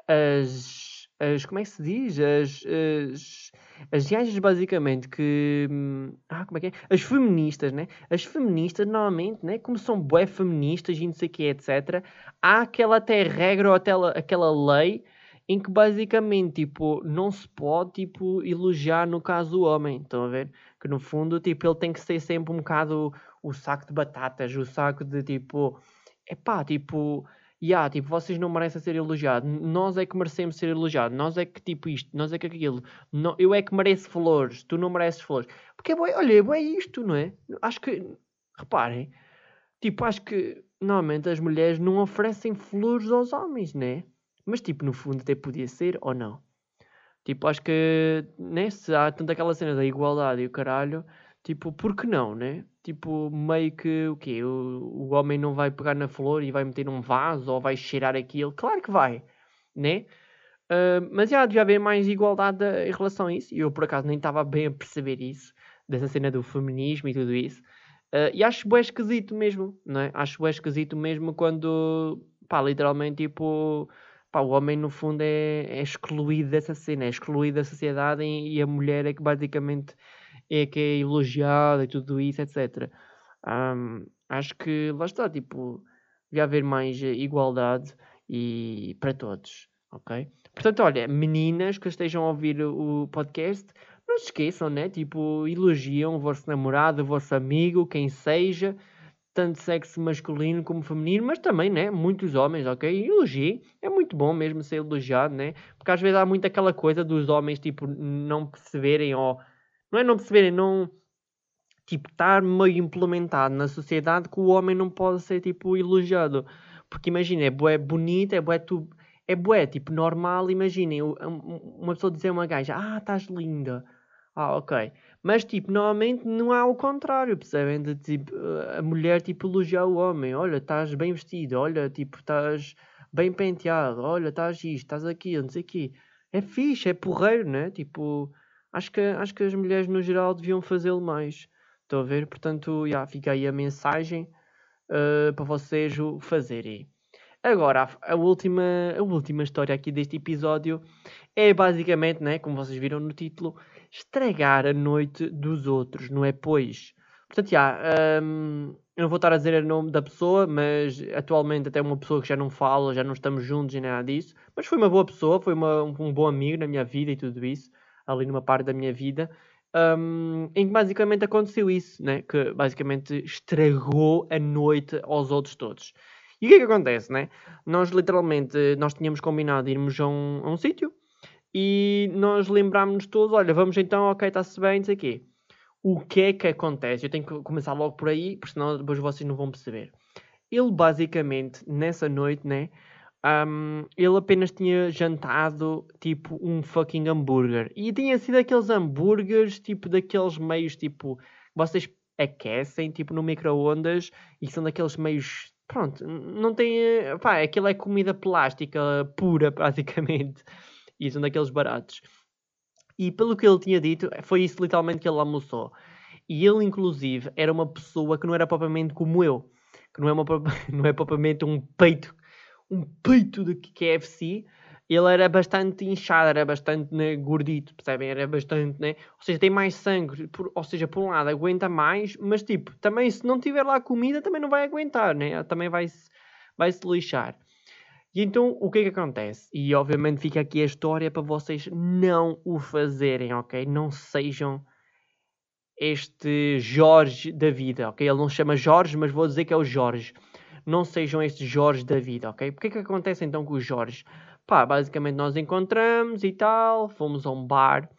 [0.07, 0.80] as.
[1.21, 2.19] As como é que se diz?
[2.19, 2.65] As.
[2.67, 3.53] as
[3.91, 5.67] as gajas, basicamente, que.
[5.71, 6.73] Hum, ah, como é que é?
[6.91, 7.87] As feministas, né?
[8.11, 9.59] As feministas, normalmente, né?
[9.59, 12.05] Como são bué feministas e não sei o que, etc.
[12.43, 15.05] Há aquela até regra ou aquela, aquela lei
[15.49, 20.01] em que, basicamente, tipo, não se pode, tipo, elogiar no caso do homem.
[20.03, 20.51] Estão a ver?
[20.81, 24.55] Que, no fundo, tipo, ele tem que ser sempre um bocado o saco de batatas,
[24.55, 25.81] o saco de, tipo.
[26.27, 26.63] É pá,
[27.61, 31.37] tipo yeah, tipo, vocês não merecem ser elogiados, nós é que merecemos ser elogiados, nós
[31.37, 34.79] é que tipo isto, nós é que aquilo, não, eu é que mereço flores, tu
[34.79, 35.47] não mereces flores.
[35.77, 37.35] Porque, boi, olha, é isto, não é?
[37.63, 38.03] Acho que,
[38.59, 39.13] reparem,
[39.81, 44.05] tipo, acho que normalmente as mulheres não oferecem flores aos homens, né?
[44.47, 46.43] Mas, tipo, no fundo até podia ser ou não.
[47.25, 51.05] Tipo, acho que, né, se há tanta aquela cena da igualdade e o caralho,
[51.45, 52.65] tipo, por que não, né?
[52.83, 54.43] Tipo, meio que o quê?
[54.45, 57.77] O, o homem não vai pegar na flor e vai meter num vaso ou vai
[57.77, 58.53] cheirar aquilo?
[58.53, 59.23] Claro que vai,
[59.75, 60.07] né?
[60.71, 63.55] Uh, mas já devia haver mais igualdade em relação a isso.
[63.55, 65.53] E eu, por acaso, nem estava bem a perceber isso,
[65.89, 67.61] dessa cena do feminismo e tudo isso.
[68.15, 70.11] Uh, e acho bem esquisito mesmo, não é?
[70.15, 73.89] Acho bem esquisito mesmo quando, pá, literalmente, tipo,
[74.33, 78.57] pá, o homem no fundo é, é excluído dessa cena, é excluído da sociedade e,
[78.57, 79.95] e a mulher é que basicamente
[80.51, 82.91] é que é elogiada e tudo isso, etc.
[83.47, 85.83] Um, acho que lá está, tipo,
[86.31, 87.95] devia haver mais igualdade
[88.29, 90.29] e para todos, ok?
[90.55, 93.67] Portanto, olha, meninas que estejam a ouvir o podcast,
[94.09, 94.89] não se esqueçam, né?
[94.89, 98.77] Tipo, elogiam o vosso namorado, o vosso amigo, quem seja,
[99.33, 101.91] tanto sexo masculino como feminino, mas também, né?
[101.91, 103.07] Muitos homens, ok?
[103.07, 105.55] Elogiem, é muito bom mesmo ser elogiado, né?
[105.79, 109.39] Porque às vezes há muito aquela coisa dos homens, tipo, não perceberem ou.
[109.91, 110.91] Não é não perceberem, não.
[111.87, 116.47] Tipo, estar meio implementado na sociedade que o homem não pode ser, tipo, elogiado.
[116.89, 118.89] Porque imagina, é bué bonito, é bué tu.
[119.27, 123.85] É bué, tipo, normal, imaginem, uma pessoa dizer a uma gaja, ah, estás linda.
[124.35, 124.93] Ah, ok.
[125.23, 127.83] Mas, tipo, normalmente não há o contrário, percebem?
[127.83, 128.33] De, tipo,
[128.77, 130.35] a mulher, tipo, elogiar o homem.
[130.35, 131.59] Olha, estás bem vestido.
[131.59, 132.75] Olha, tipo, estás
[133.13, 134.01] bem penteado.
[134.03, 135.93] Olha, estás isto, estás aqui, não sei o quê.
[136.33, 137.71] É fixe, é porreiro, né?
[137.71, 138.33] Tipo,
[138.73, 141.49] acho que, acho que as mulheres, no geral, deviam fazê-lo mais.
[141.83, 142.27] Estão a ver?
[142.27, 144.29] Portanto, já, fica aí a mensagem
[144.91, 146.89] uh, para vocês o fazerem.
[147.43, 148.63] Agora, a, última,
[148.99, 150.83] a última história aqui deste episódio
[151.35, 153.57] é basicamente, né, como vocês viram no título,
[153.91, 156.33] estragar a noite dos outros, não é?
[156.33, 156.93] Pois.
[157.29, 157.79] Portanto, já,
[158.23, 161.97] um, eu não vou estar a dizer o nome da pessoa, mas atualmente até uma
[161.97, 164.35] pessoa que já não fala, já não estamos juntos e nada disso.
[164.55, 167.43] Mas foi uma boa pessoa, foi uma, um bom amigo na minha vida e tudo
[167.47, 167.71] isso,
[168.13, 169.31] ali numa parte da minha vida.
[169.75, 172.23] Um, em que basicamente aconteceu isso, né?
[172.23, 175.93] que basicamente estragou a noite aos outros todos.
[176.41, 177.29] E o que é que acontece, né?
[177.67, 180.93] Nós literalmente, nós tínhamos combinado irmos a um, um sítio,
[181.55, 185.23] e nós lembrámos-nos todos, olha, vamos então, ok, está-se bem, não sei o.
[185.83, 187.05] O que é que acontece?
[187.05, 189.93] Eu tenho que começar logo por aí, porque senão depois vocês não vão perceber.
[190.51, 192.71] Ele basicamente, nessa noite, né,
[193.25, 197.71] um, ele apenas tinha jantado tipo um fucking hambúrguer.
[197.77, 201.19] E tinha sido aqueles hambúrgueres, tipo daqueles meios, tipo,
[201.55, 206.79] vocês aquecem, tipo no micro-ondas, e são daqueles meios, pronto, não tem,
[207.21, 208.81] pá, aquilo é comida plástica
[209.17, 210.43] pura, praticamente
[211.01, 212.03] e são daqueles baratos.
[212.99, 215.73] E pelo que ele tinha dito, foi isso literalmente que ele almoçou.
[216.29, 219.51] E ele, inclusive, era uma pessoa que não era propriamente como eu.
[219.95, 220.25] Que não é, uma,
[220.71, 222.15] não é propriamente um peito,
[222.71, 224.45] um peito de KFC.
[224.89, 228.09] Ele era bastante inchado, era bastante né, gordito, percebem?
[228.09, 228.97] Era bastante, né?
[229.19, 230.27] Ou seja, tem mais sangue.
[230.29, 233.81] Por, ou seja, por um lado aguenta mais, mas tipo, também se não tiver lá
[233.81, 235.43] comida, também não vai aguentar, né?
[235.45, 236.11] Também vai-se
[236.57, 237.37] vai -se lixar.
[238.15, 239.49] E então o que é que acontece?
[239.55, 243.65] E obviamente fica aqui a história para vocês não o fazerem, ok?
[243.67, 244.65] Não sejam
[245.79, 248.07] este Jorge da vida, ok?
[248.07, 250.13] Ele não se chama Jorge, mas vou dizer que é o Jorge.
[250.71, 252.51] Não sejam este Jorge da vida, ok?
[252.51, 254.05] O que é que acontece então com o Jorge?
[254.47, 257.91] Pá, basicamente nós encontramos e tal, fomos a um bar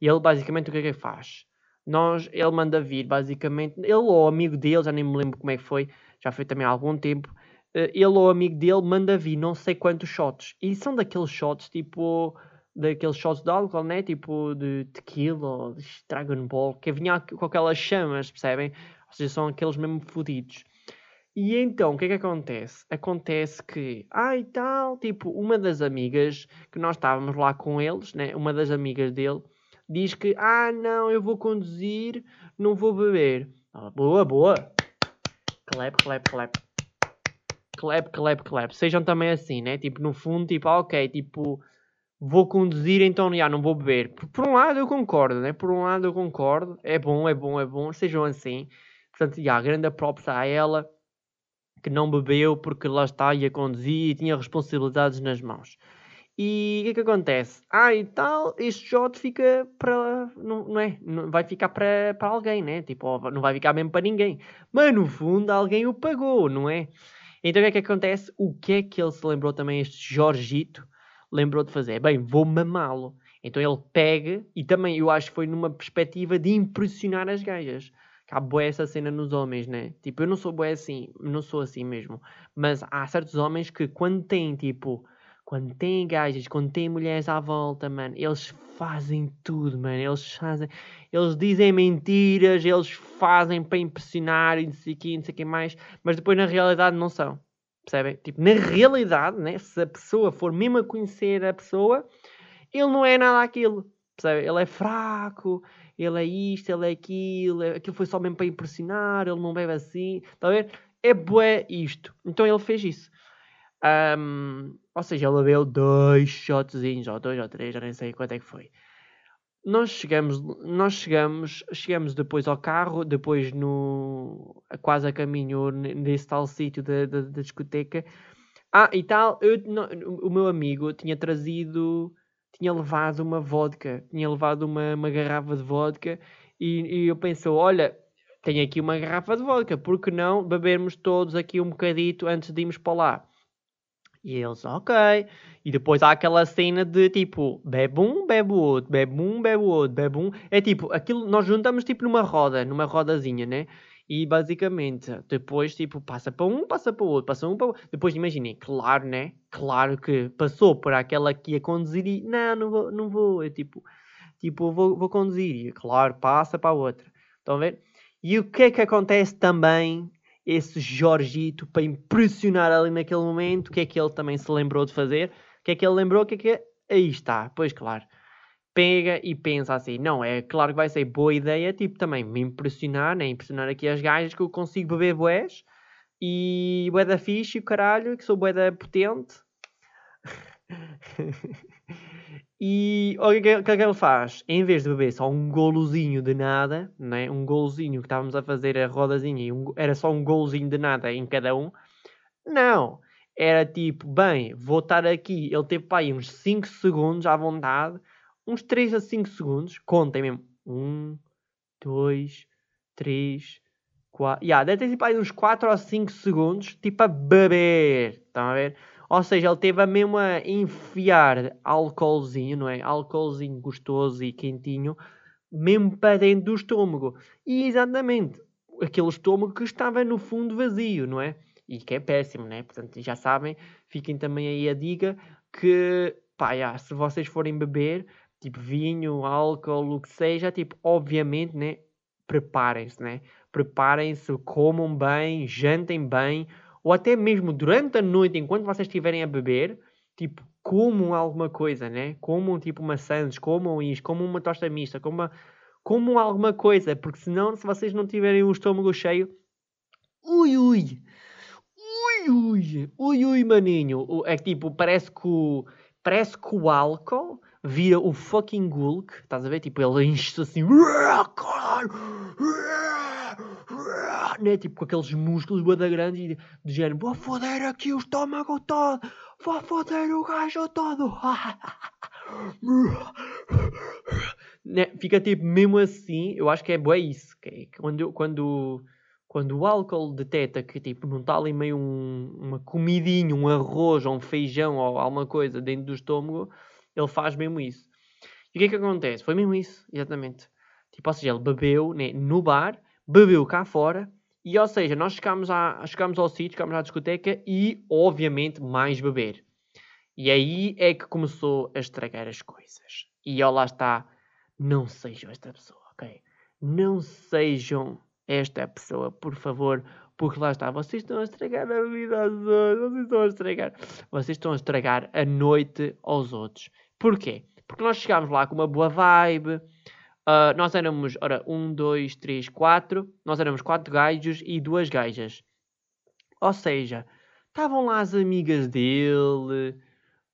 [0.00, 1.46] e ele basicamente o que é que faz?
[1.86, 5.50] Nós, ele manda vir, basicamente, ele ou o amigo dele, já nem me lembro como
[5.50, 5.88] é que foi,
[6.22, 7.34] já foi também há algum tempo,
[7.74, 10.54] eh, ele ou amigo dele manda vir não sei quantos shots.
[10.60, 12.36] E são daqueles shots tipo.
[12.74, 14.02] Daqueles shots de álcool, né?
[14.02, 18.72] Tipo de tequila ou de Dragon Ball, que vinha com aquelas chamas, percebem?
[19.08, 20.64] Ou seja, são aqueles mesmo fodidos.
[21.34, 22.84] E então, o que é que acontece?
[22.90, 28.34] Acontece que, ah tal, tipo, uma das amigas, que nós estávamos lá com eles, né?
[28.34, 29.40] Uma das amigas dele,
[29.88, 32.24] diz que, ah não, eu vou conduzir,
[32.58, 33.48] não vou beber.
[33.94, 34.54] Boa, boa.
[35.66, 36.70] Clap, clap, clap
[37.80, 38.72] clap, clap, clap.
[38.74, 39.78] Sejam também assim, né?
[39.78, 41.60] Tipo, no fundo, tipo, ah, ok, tipo,
[42.20, 44.14] vou conduzir, então já não vou beber.
[44.14, 45.52] Por, por, um lado eu concordo, né?
[45.52, 46.78] Por um lado eu concordo.
[46.82, 47.92] É bom, é bom, é bom.
[47.92, 48.68] Sejam assim.
[49.10, 50.86] Portanto, já, grande props a ela
[51.82, 55.78] que não bebeu porque lá está, ia conduzir e tinha responsabilidades nas mãos.
[56.38, 57.62] E o que é que acontece?
[57.70, 60.30] Ah, e tal, este shot fica para.
[60.36, 60.96] Não, não é?
[61.02, 62.80] Não, vai ficar para, para alguém, né?
[62.80, 64.38] Tipo, não vai ficar mesmo para ninguém.
[64.72, 66.88] Mas no fundo, alguém o pagou, não é?
[67.44, 68.32] Então o que é que acontece?
[68.38, 70.86] O que é que ele se lembrou também, este Jorgito,
[71.30, 72.00] lembrou de fazer?
[72.00, 73.16] Bem, vou mamá-lo.
[73.42, 77.92] Então ele pega, e também eu acho que foi numa perspectiva de impressionar as gajas.
[78.30, 79.92] Que há boé essa cena nos homens, né?
[80.00, 82.22] Tipo, eu não sou boé assim, não sou assim mesmo.
[82.54, 85.04] Mas há certos homens que quando têm, tipo,
[85.44, 89.96] quando têm gajas, quando têm mulheres à volta, mano, eles fazem tudo, mano.
[89.96, 90.68] Eles fazem,
[91.12, 95.76] eles dizem mentiras, eles fazem para impressionar e não sei o não sei quem mais,
[96.04, 97.36] mas depois na realidade não são.
[97.84, 98.16] Percebem?
[98.22, 102.08] Tipo, na realidade, né, se a pessoa for mesmo a conhecer a pessoa,
[102.72, 103.90] ele não é nada aquilo.
[104.16, 104.46] Percebe?
[104.46, 105.64] Ele é fraco,
[106.02, 109.72] ele é isto, ele é aquilo, aquilo foi só mesmo para impressionar, ele não bebe
[109.72, 110.22] assim.
[110.34, 110.70] Está a ver?
[111.02, 112.14] É bué isto.
[112.24, 113.10] Então ele fez isso.
[114.18, 118.32] Um, ou seja, ele bebeu dois shotzinhos, ou dois ou três, já nem sei quanto
[118.32, 118.70] é que foi.
[119.64, 126.46] nós chegamos, nós chegamos, chegamos depois ao carro, depois no quase a caminho nesse tal
[126.46, 128.04] sítio da, da, da, discoteca.
[128.72, 129.84] Ah, e tal, eu, no,
[130.26, 132.14] o meu amigo tinha trazido,
[132.60, 136.20] tinha levado uma vodka, tinha levado uma, uma garrafa de vodka
[136.60, 137.96] e, e eu pensei, olha,
[138.42, 142.50] tenho aqui uma garrafa de vodka, por que não bebermos todos aqui um bocadito antes
[142.50, 143.26] de irmos para lá?
[144.22, 144.94] E eles, ok.
[145.64, 149.62] E depois há aquela cena de tipo, bebe um, bebe o outro, bebe um, bebe
[149.62, 150.30] o outro, bebe um.
[150.50, 153.66] É tipo, aquilo nós juntamos tipo numa roda, numa rodazinha, né?
[154.10, 157.82] E basicamente, depois tipo, passa para um, passa para o outro, passa um para outro.
[157.92, 159.34] Depois imaginem, claro, né?
[159.50, 163.40] Claro que passou por aquela que ia conduzir e não, não vou, não vou.
[163.40, 163.84] É tipo,
[164.40, 165.68] tipo, vou, vou conduzir.
[165.68, 167.06] E claro, passa para a outra.
[167.38, 167.84] Estão a ver?
[168.20, 170.10] E o que é que acontece também
[170.44, 173.68] esse Jorgito para impressionar ali naquele momento.
[173.68, 175.28] O que é que ele também se lembrou de fazer?
[175.60, 176.24] O que é que ele lembrou?
[176.24, 176.64] O que é que.
[176.90, 178.04] Aí está, pois claro.
[178.74, 182.40] Pega e pensa assim: não, é claro que vai ser boa ideia, tipo, também me
[182.40, 183.26] impressionar, né?
[183.26, 185.64] Impressionar aqui as gajas que eu consigo beber boés
[186.22, 189.34] e bué da fixe, o caralho, que sou bué da potente.
[192.62, 194.44] E o que, é que, é que ele faz?
[194.46, 197.30] Em vez de beber só um golozinho de nada, né?
[197.30, 200.76] um golozinho que estávamos a fazer a rodazinha e um, era só um golozinho de
[200.76, 201.72] nada em cada um,
[202.46, 203.00] não.
[203.34, 205.48] Era tipo, bem, vou estar aqui.
[205.50, 207.98] Ele teve para aí uns 5 segundos à vontade,
[208.46, 210.44] uns 3 a 5 segundos, contem mesmo.
[210.66, 211.18] 1,
[211.82, 212.46] 2,
[212.96, 213.60] 3,
[214.12, 214.44] 4.
[214.44, 218.22] Yeah, deve ter tipo aí uns 4 ou 5 segundos, tipo a beber.
[218.26, 218.76] Estão a ver?
[219.08, 222.80] Ou seja, ele teve a mesmo a enfiar álcoolzinho, não é?
[222.80, 224.96] Álcoolzinho gostoso e quentinho,
[225.50, 227.16] mesmo para dentro do estômago.
[227.44, 228.40] E exatamente,
[228.80, 231.36] aquele estômago que estava no fundo vazio, não é?
[231.68, 232.62] E que é péssimo, né?
[232.62, 233.56] Portanto, já sabem,
[233.88, 235.16] fiquem também aí a dica
[235.52, 238.06] que, pá, já, se vocês forem beber,
[238.40, 241.78] tipo vinho, álcool, o que seja, tipo, obviamente, né?
[242.26, 243.20] Preparem-se, né?
[243.52, 246.46] Preparem-se, comam bem, jantem bem,
[246.82, 249.78] ou até mesmo durante a noite, enquanto vocês estiverem a beber,
[250.16, 252.16] tipo, comam alguma coisa, né?
[252.20, 255.30] Comam tipo maçãs, comam isto, comam uma tosta mista, comam,
[255.82, 259.28] comam alguma coisa, porque senão, se vocês não tiverem o estômago cheio,
[260.24, 261.02] ui ui,
[261.76, 265.64] ui ui, ui ui maninho, é tipo, parece que o,
[266.02, 269.60] parece que o álcool via o fucking Gulk, estás a ver?
[269.60, 270.62] Tipo, ele enche-se assim,
[274.40, 274.56] né?
[274.56, 279.00] Tipo, com aqueles músculos bada grandes e de género, vou foder aqui o estômago todo,
[279.44, 281.12] vou foder o gajo todo.
[284.64, 284.86] né?
[285.00, 287.36] Fica tipo mesmo assim, eu acho que é boa isso.
[287.40, 288.82] Que é, quando, quando,
[289.28, 294.06] quando o álcool detecta que tipo, não está ali meio um, uma comidinha, um arroz
[294.06, 296.50] ou um feijão ou alguma coisa dentro do estômago,
[297.00, 297.88] ele faz mesmo isso.
[298.54, 299.24] E o que é que acontece?
[299.24, 300.48] Foi mesmo isso, exatamente.
[300.92, 304.10] Tipo, ou seja, ele bebeu né, no bar, bebeu cá fora
[304.44, 309.00] e ou seja, nós chegámos, à, chegámos ao sítio, chegámos à discoteca e, obviamente, mais
[309.00, 309.44] beber.
[310.16, 313.06] E aí é que começou a estragar as coisas.
[313.24, 314.06] E ó, lá está,
[314.58, 316.22] não sejam esta pessoa, ok?
[316.60, 319.84] Não sejam esta pessoa, por favor,
[320.16, 323.72] porque lá está, vocês estão a estragar a vida aos outros, vocês estão a estragar,
[324.10, 326.70] vocês estão a estragar a noite aos outros.
[327.00, 327.44] Porquê?
[327.66, 329.60] Porque nós chegámos lá com uma boa vibe,
[330.30, 333.12] Uh, nós éramos, ora, um, dois, três, quatro.
[333.24, 335.42] Nós éramos quatro gajos e duas gajas.
[336.40, 337.04] Ou seja,
[337.48, 339.74] estavam lá as amigas dele.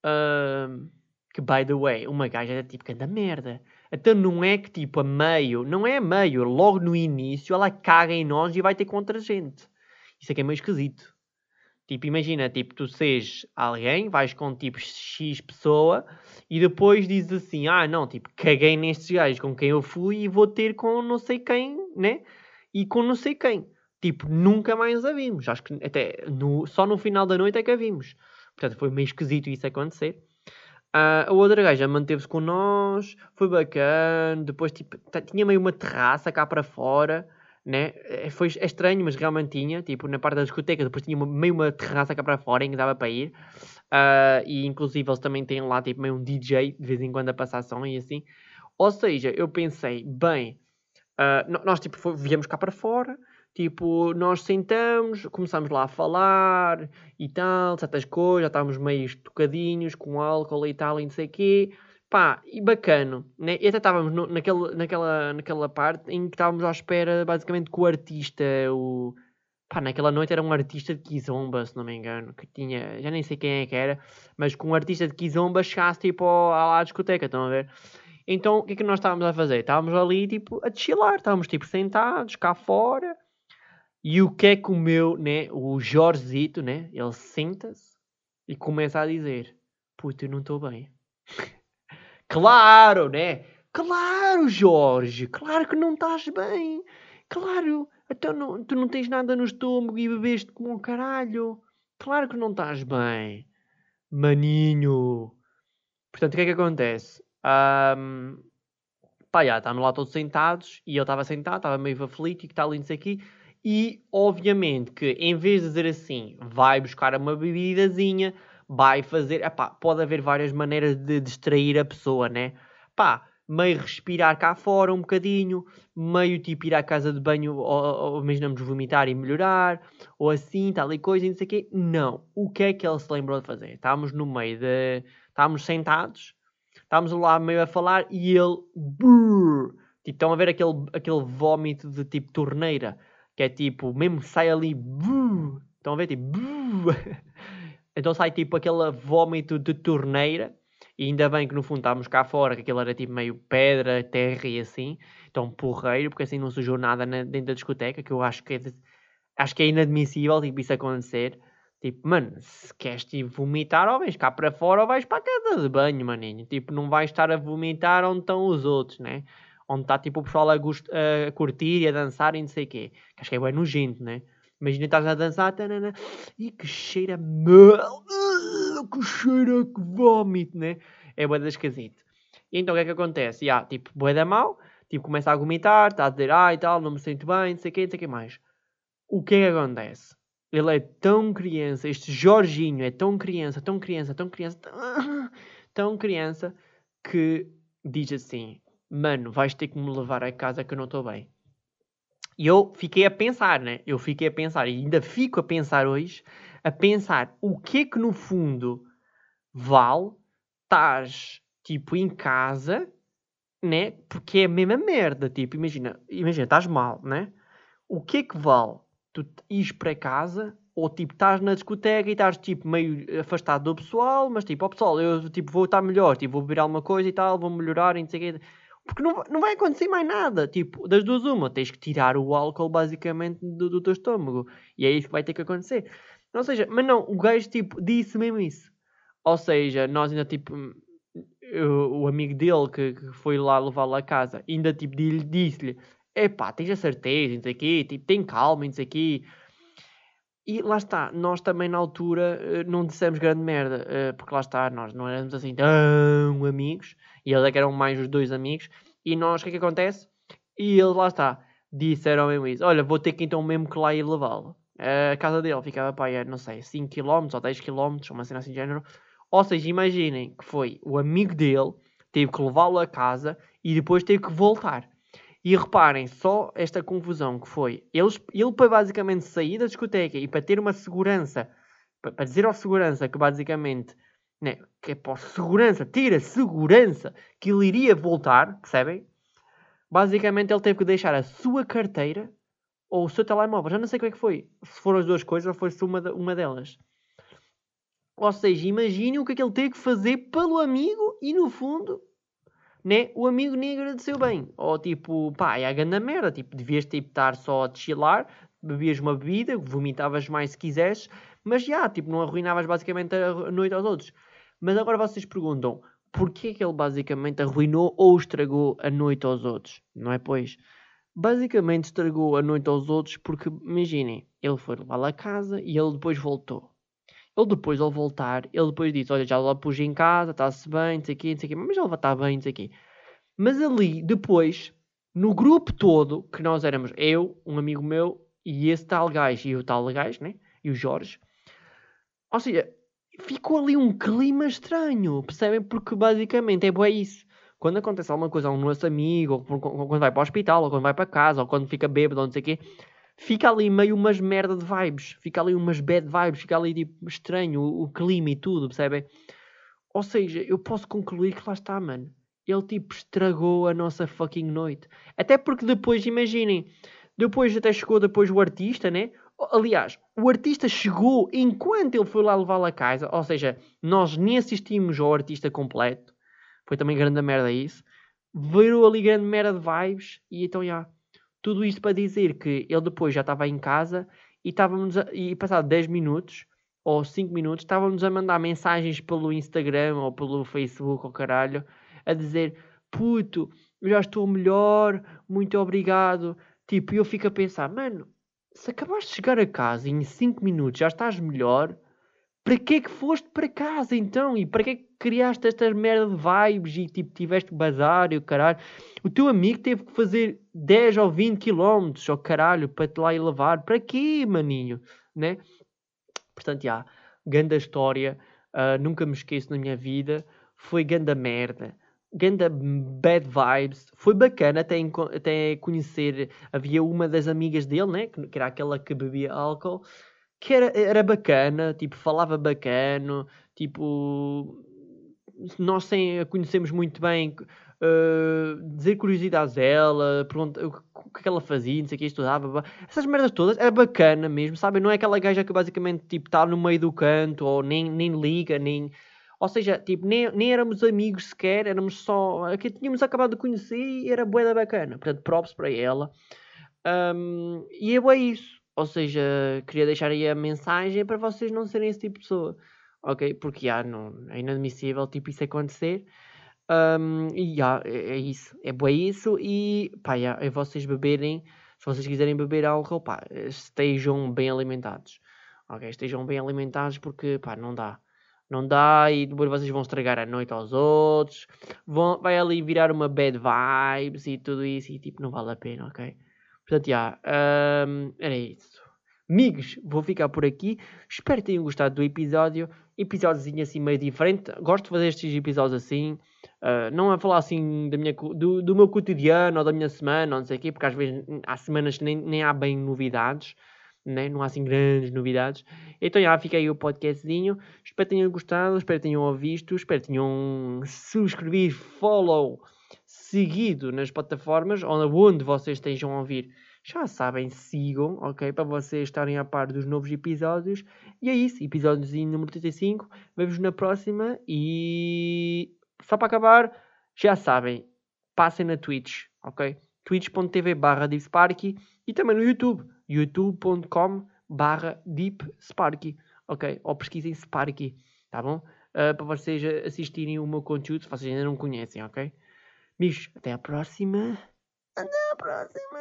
[0.05, 0.91] Uh,
[1.33, 3.63] que, by the way, uma gaja era tipo da merda.
[3.91, 7.71] Então não é que tipo a meio, não é a meio, logo no início ela
[7.71, 9.69] caga em nós e vai ter contra a gente.
[10.21, 11.16] Isso é que é meio esquisito.
[11.87, 16.05] Tipo, imagina, tipo, tu seres alguém, vais com tipo X pessoa
[16.51, 20.29] e depois dizes assim: ah, não, tipo, caguei nestes gajos com quem eu fui e
[20.29, 22.23] vou ter com não sei quem, né?
[22.75, 23.69] E com não sei quem.
[24.03, 25.49] Tipo, nunca mais a vimos.
[25.49, 28.17] Acho que até no, só no final da noite é que a vimos.
[28.57, 30.23] Portanto, foi meio esquisito isso acontecer.
[30.95, 34.43] Uh, a outra gaja manteve-se com nós, foi bacana.
[34.45, 34.99] Depois, tipo,
[35.31, 37.29] tinha meio uma terraça cá para fora
[37.67, 37.93] né?
[38.05, 41.27] É, foi é estranho, mas realmente tinha, tipo, na parte da discoteca, depois tinha uma,
[41.27, 43.33] meio uma terraça cá para fora em que dava para ir.
[43.93, 47.29] Uh, e inclusive eles também têm lá, tipo, meio um DJ de vez em quando
[47.31, 48.23] a passar som e assim.
[48.79, 50.61] Ou seja, eu pensei, bem,
[51.19, 53.19] uh, nós, tipo, foi, viemos cá para fora,
[53.53, 59.97] tipo, nós sentamos, começamos lá a falar e tal, certas coisas, já estávamos meio tocadinhos
[59.97, 61.73] com álcool e tal, e não sei o quê.
[62.09, 63.59] Pá, e bacano, né?
[63.61, 67.81] E até estávamos no, naquele, naquela, naquela parte em que estávamos à espera, basicamente, que
[67.81, 69.15] o artista, o...
[69.69, 73.11] Pá, naquela noite era um artista de Kizomba, se não me engano, que tinha, já
[73.11, 73.99] nem sei quem é que era,
[74.37, 77.69] mas com um artista de Kizomba chegasse, tipo, à, à discoteca, estão a ver?
[78.27, 79.61] Então, o que é que nós estávamos a fazer?
[79.61, 81.17] Estávamos ali, tipo, a chilar.
[81.17, 83.17] Estávamos, tipo, sentados cá fora.
[84.03, 85.49] E o que é que o meu, né?
[85.53, 86.91] O Jorgezito, né?
[86.93, 87.97] Ele senta-se
[88.49, 89.57] e começa a dizer:
[89.97, 90.91] Puta, eu não estou bem.
[92.29, 93.45] claro, né?
[93.73, 95.27] Claro, Jorge.
[95.27, 96.83] Claro que não estás bem.
[97.29, 97.89] Claro.
[98.11, 101.61] Então não, tu não tens nada no estômago e bebeste como um caralho.
[101.99, 103.47] Claro que não estás bem.
[104.11, 105.33] Maninho.
[106.13, 107.23] Portanto, o que é que acontece?
[107.45, 108.39] Um,
[109.31, 112.55] pá, já, estávamos lá todos sentados e eu estava sentado, estava meio aflito e que
[112.55, 113.23] tal, sei aqui.
[113.65, 118.33] E, obviamente, que em vez de dizer assim, vai buscar uma bebidazinha,
[118.69, 119.45] vai fazer.
[119.45, 122.53] Epá, pode haver várias maneiras de distrair a pessoa, né?
[122.95, 127.65] Pá, meio respirar cá fora um bocadinho, meio tipo ir à casa de banho, ou,
[127.65, 129.81] ou imaginamos vomitar e melhorar,
[130.19, 131.69] ou assim, tal e coisa, não sei o quê.
[131.73, 132.25] Não.
[132.35, 133.75] O que é que ele se lembrou de fazer?
[133.75, 135.05] Estávamos no meio de.
[135.29, 136.37] Estávamos sentados
[136.87, 138.57] estávamos lá meio a falar e ele.
[138.75, 139.71] Brrr,
[140.05, 142.99] tipo, estão a ver aquele, aquele vómito de tipo torneira,
[143.37, 144.75] que é tipo, mesmo sai ali.
[144.75, 146.07] Brrr, estão a ver?
[146.07, 146.23] Tipo.
[146.23, 146.95] Brrr,
[147.97, 150.55] então sai tipo aquele vómito de torneira.
[150.99, 154.03] E ainda bem que no fundo estávamos cá fora, que aquilo era tipo meio pedra,
[154.03, 154.99] terra e assim.
[155.31, 158.61] Então porreiro, porque assim não sujou nada dentro da discoteca, que eu acho que é,
[159.39, 161.39] acho que é inadmissível tipo, isso acontecer.
[161.81, 165.21] Tipo, mano, se queres tipo, vomitar, ou vais cá para fora ou vais para a
[165.21, 166.47] casa de banho, maninho.
[166.47, 169.25] Tipo, não vais estar a vomitar onde estão os outros, né?
[169.69, 172.67] Onde está tipo o pessoal a, a curtir e a dançar e não sei o
[172.67, 172.93] quê.
[173.19, 174.23] Acho que é bem nojento, né?
[174.61, 175.93] Imagina estás a dançar, tanana,
[176.39, 178.05] e que cheira mal,
[178.91, 180.79] que cheira que vómito, né?
[181.17, 182.03] É bué da esquisito.
[182.53, 183.45] E então o que é que acontece?
[183.47, 186.93] Já, tipo, bué da mal, tipo, começa a vomitar, está a dizer, ah, tal, não
[186.93, 188.41] me sinto bem, não sei o quê, não sei o que mais.
[189.09, 190.17] O que é que acontece?
[190.53, 194.73] Ele é tão criança, este Jorginho é tão criança, tão criança, tão criança, tão,
[195.75, 196.55] tão criança,
[197.05, 197.47] que
[197.85, 201.29] diz assim: Mano, vais ter que me levar a casa que eu não estou bem.
[202.39, 203.81] E eu fiquei a pensar, né?
[203.87, 206.23] Eu fiquei a pensar, e ainda fico a pensar hoje,
[206.63, 208.85] a pensar o que é que no fundo
[209.53, 210.11] vale
[210.65, 212.87] estás tipo em casa,
[213.63, 213.93] né?
[214.09, 217.33] Porque é a mesma merda, tipo, imagina, imagina, estás mal, né?
[217.89, 218.79] O que é que vale
[219.13, 223.77] tu ires para casa ou tipo estás na discoteca e estás tipo meio afastado do
[223.77, 226.83] pessoal, mas tipo, ó oh, pessoal, eu tipo vou estar melhor, tipo vou beber alguma
[226.83, 228.41] coisa e tal, vou melhorar e não sei o quê.
[228.87, 230.47] Porque não, não vai acontecer mais nada.
[230.47, 234.47] Tipo, das duas uma, tens que tirar o álcool basicamente do, do teu estômago.
[234.79, 235.91] E é isso que vai ter que acontecer.
[236.33, 238.71] Ou seja, mas não, o gajo tipo disse mesmo isso.
[239.25, 244.03] Ou seja, nós ainda tipo o, o amigo dele que, que foi lá levá-lo a
[244.03, 245.77] casa, ainda tipo disse-lhe
[246.17, 249.23] epá, tens a certeza, não sei o quê, tipo, tem calma, não sei o quê.
[250.47, 254.41] E lá está, nós também na altura eh, não dissemos grande merda, eh, porque lá
[254.41, 256.97] está, nós não éramos assim tão amigos,
[257.27, 258.71] e eles é que eram mais os dois amigos,
[259.05, 260.09] e nós, o que é que acontece?
[260.59, 263.95] E eles, lá está, disseram mesmo isso, olha, vou ter que então mesmo que lá
[263.95, 264.57] ir levá-lo.
[264.79, 268.57] A casa dele ficava, pá, é, não sei, 5km ou 10km, uma cena assim de
[268.57, 268.83] género.
[269.31, 271.73] Ou seja, imaginem que foi o amigo dele,
[272.13, 274.89] teve que levá-lo a casa e depois teve que voltar.
[275.45, 277.85] E reparem só esta confusão que foi.
[277.93, 281.49] Ele para basicamente sair da discoteca e para ter uma segurança,
[282.03, 283.95] para dizer ao segurança que basicamente,
[284.41, 289.07] né, que é a segurança, ter a segurança que ele iria voltar, percebem?
[289.91, 292.31] Basicamente ele teve que deixar a sua carteira
[292.89, 293.71] ou o seu telemóvel.
[293.71, 294.49] Já não sei como é que foi.
[294.65, 296.79] Se foram as duas coisas ou foi-se uma, uma delas.
[298.17, 301.51] Ou seja, imaginem o que é que ele teve que fazer pelo amigo e no
[301.51, 302.03] fundo
[302.87, 304.49] né, o amigo nem agradeceu bem.
[304.57, 306.31] Ou tipo, pá, é a grande merda.
[306.31, 308.27] Tipo, devias tipo, estar só a chilar,
[308.63, 311.09] bebias uma bebida, vomitavas mais se quisesses,
[311.43, 314.13] mas já, tipo, não arruinavas basicamente a noite aos outros.
[314.61, 319.83] Mas agora vocês perguntam, porquê que ele basicamente arruinou ou estragou a noite aos outros?
[319.95, 320.57] Não é pois?
[321.15, 325.93] Basicamente estragou a noite aos outros porque, imaginem, ele foi levá-lo a casa e ele
[325.93, 326.71] depois voltou.
[327.37, 330.99] Ele depois, ao voltar, ele depois disse: Olha, já lá pus em casa, está-se bem,
[330.99, 332.71] não sei o quê, não sei mas ele vai estar bem, não quê.
[333.37, 334.73] Mas ali, depois,
[335.15, 339.57] no grupo todo, que nós éramos eu, um amigo meu e esse tal gajo e
[339.57, 340.37] o tal gajo, né?
[340.65, 341.21] E o Jorge.
[342.31, 342.73] Ou seja,
[343.19, 345.63] ficou ali um clima estranho, percebem?
[345.63, 347.25] Porque basicamente é boa isso.
[347.59, 350.71] Quando acontece alguma coisa a um nosso amigo, ou quando vai para o hospital, ou
[350.71, 352.59] quando vai para casa, ou quando fica bêbado, ou não sei o quê,
[353.17, 357.09] fica ali meio umas merda de vibes, fica ali umas bad vibes, fica ali tipo
[357.09, 359.05] estranho o, o clima e tudo, percebem?
[359.95, 362.13] Ou seja, eu posso concluir que lá está, mano.
[362.47, 364.87] Ele tipo estragou a nossa fucking noite.
[365.17, 366.71] Até porque depois, imaginem,
[367.17, 369.11] depois até chegou depois o artista, né?
[369.53, 374.39] Aliás, o artista chegou enquanto ele foi lá levá-lo a casa, ou seja, nós nem
[374.39, 376.15] assistimos ao artista completo.
[376.67, 377.85] Foi também grande merda isso.
[378.35, 380.89] virou ali grande merda de vibes e então já.
[381.43, 384.09] Tudo isto para dizer que ele depois já estava em casa
[384.45, 386.47] e estávamos a, e passado 10 minutos
[386.85, 391.65] ou 5 minutos estávamos a mandar mensagens pelo Instagram ou pelo Facebook ou caralho
[392.05, 392.57] a dizer
[392.91, 393.51] puto,
[393.83, 396.37] já estou melhor, muito obrigado.
[396.67, 398.09] Tipo, eu fico a pensar, mano,
[398.57, 401.77] se acabaste de chegar a casa e em 5 minutos já estás melhor,
[402.43, 404.37] para que é que foste para casa então?
[404.37, 408.17] E para que é que criaste estas merda de vibes e tipo tiveste bazar e
[408.17, 408.59] o caralho?
[409.03, 413.13] O teu amigo teve que fazer 10 ou 20 quilómetros, ou caralho, para te lá
[413.13, 413.63] ir levar.
[413.63, 414.81] Para quê, maninho?
[415.15, 415.39] Né?
[416.35, 416.91] Portanto, já, yeah,
[417.27, 418.17] ganda história,
[418.55, 420.25] uh, nunca me esqueço na minha vida,
[420.57, 421.75] foi ganda merda.
[422.17, 424.77] Ganda bad vibes, foi bacana até,
[425.15, 426.31] até conhecer.
[426.51, 428.07] Havia uma das amigas dele, né?
[428.07, 429.83] que era aquela que bebia álcool,
[430.41, 434.65] que era, era bacana, tipo, falava bacano, tipo,
[435.59, 437.35] nós sem a conhecemos muito bem,
[437.81, 440.73] uh, dizer curiosidades dela, perguntar o
[441.13, 444.57] que, que ela fazia, não sei o que, estudava, essas merdas todas, era bacana mesmo,
[444.57, 444.81] sabe?
[444.81, 448.19] Não é aquela gaja que basicamente, tipo, está no meio do canto, ou nem, nem
[448.21, 448.91] liga, nem...
[449.39, 452.57] Ou seja, tipo, nem, nem éramos amigos sequer, éramos só...
[452.57, 454.99] que tínhamos acabado de conhecer e era boa bacana.
[454.99, 456.11] Portanto, props para ela.
[456.87, 458.61] Um, e é bem isso.
[458.77, 459.21] Ou seja,
[459.67, 462.57] queria deixar aí a mensagem para vocês não serem esse tipo de pessoa.
[463.03, 463.35] Ok?
[463.35, 466.07] Porque já, não, é inadmissível tipo isso acontecer.
[466.71, 468.57] Um, e já, é, é, isso.
[468.63, 469.39] É bom isso.
[469.41, 471.45] E pá, já, é vocês beberem.
[471.79, 475.21] Se vocês quiserem beber álcool, pá, estejam bem alimentados.
[475.69, 475.89] Ok?
[475.89, 477.99] Estejam bem alimentados porque pá, não dá.
[478.49, 481.47] Não dá e depois vocês vão estragar a noite aos outros.
[481.87, 484.93] Vão, vai ali virar uma bad vibes e tudo isso.
[484.93, 486.17] E tipo, não vale a pena, ok?
[486.67, 487.19] Portanto, já,
[487.87, 488.81] um, era isso.
[489.29, 490.79] Amigos, vou ficar por aqui.
[491.09, 492.69] Espero que tenham gostado do episódio.
[492.97, 494.53] Episódiozinho assim meio diferente.
[494.61, 496.19] Gosto de fazer estes episódios assim.
[496.63, 500.37] Uh, não a falar assim da minha, do, do, meu cotidiano ou da minha semana,
[500.37, 502.77] ou não sei o quê, porque às vezes há semanas que nem, nem há bem
[502.77, 503.57] novidades.
[504.07, 504.29] Né?
[504.29, 505.65] Não há assim grandes novidades.
[506.01, 507.59] Então já fica aí o podcastzinho.
[507.85, 512.61] Espero que tenham gostado, espero que tenham ouvido, espero que tenham subscrever, follow
[513.05, 516.55] seguido nas plataformas onde vocês estejam a ouvir.
[516.85, 518.53] Já sabem, sigam, ok?
[518.53, 520.85] Para vocês estarem a par dos novos episódios.
[521.21, 523.09] E é isso, episódio número 35.
[523.37, 526.73] Vemos na próxima e só para acabar,
[527.17, 527.85] já sabem,
[528.37, 529.86] passem na Twitch, ok?
[530.07, 531.77] twitch.tv barra deepsparky
[532.07, 536.17] e também no YouTube, youtube.com barra deepsparky,
[536.49, 536.81] ok?
[536.83, 537.97] Ou pesquisem Sparky,
[538.31, 538.63] tá bom?
[538.95, 542.33] Uh, para vocês assistirem o meu conteúdo, se vocês ainda não conhecem, ok?
[542.99, 544.39] Amigos, até a próxima.
[544.97, 545.99] Até a próxima.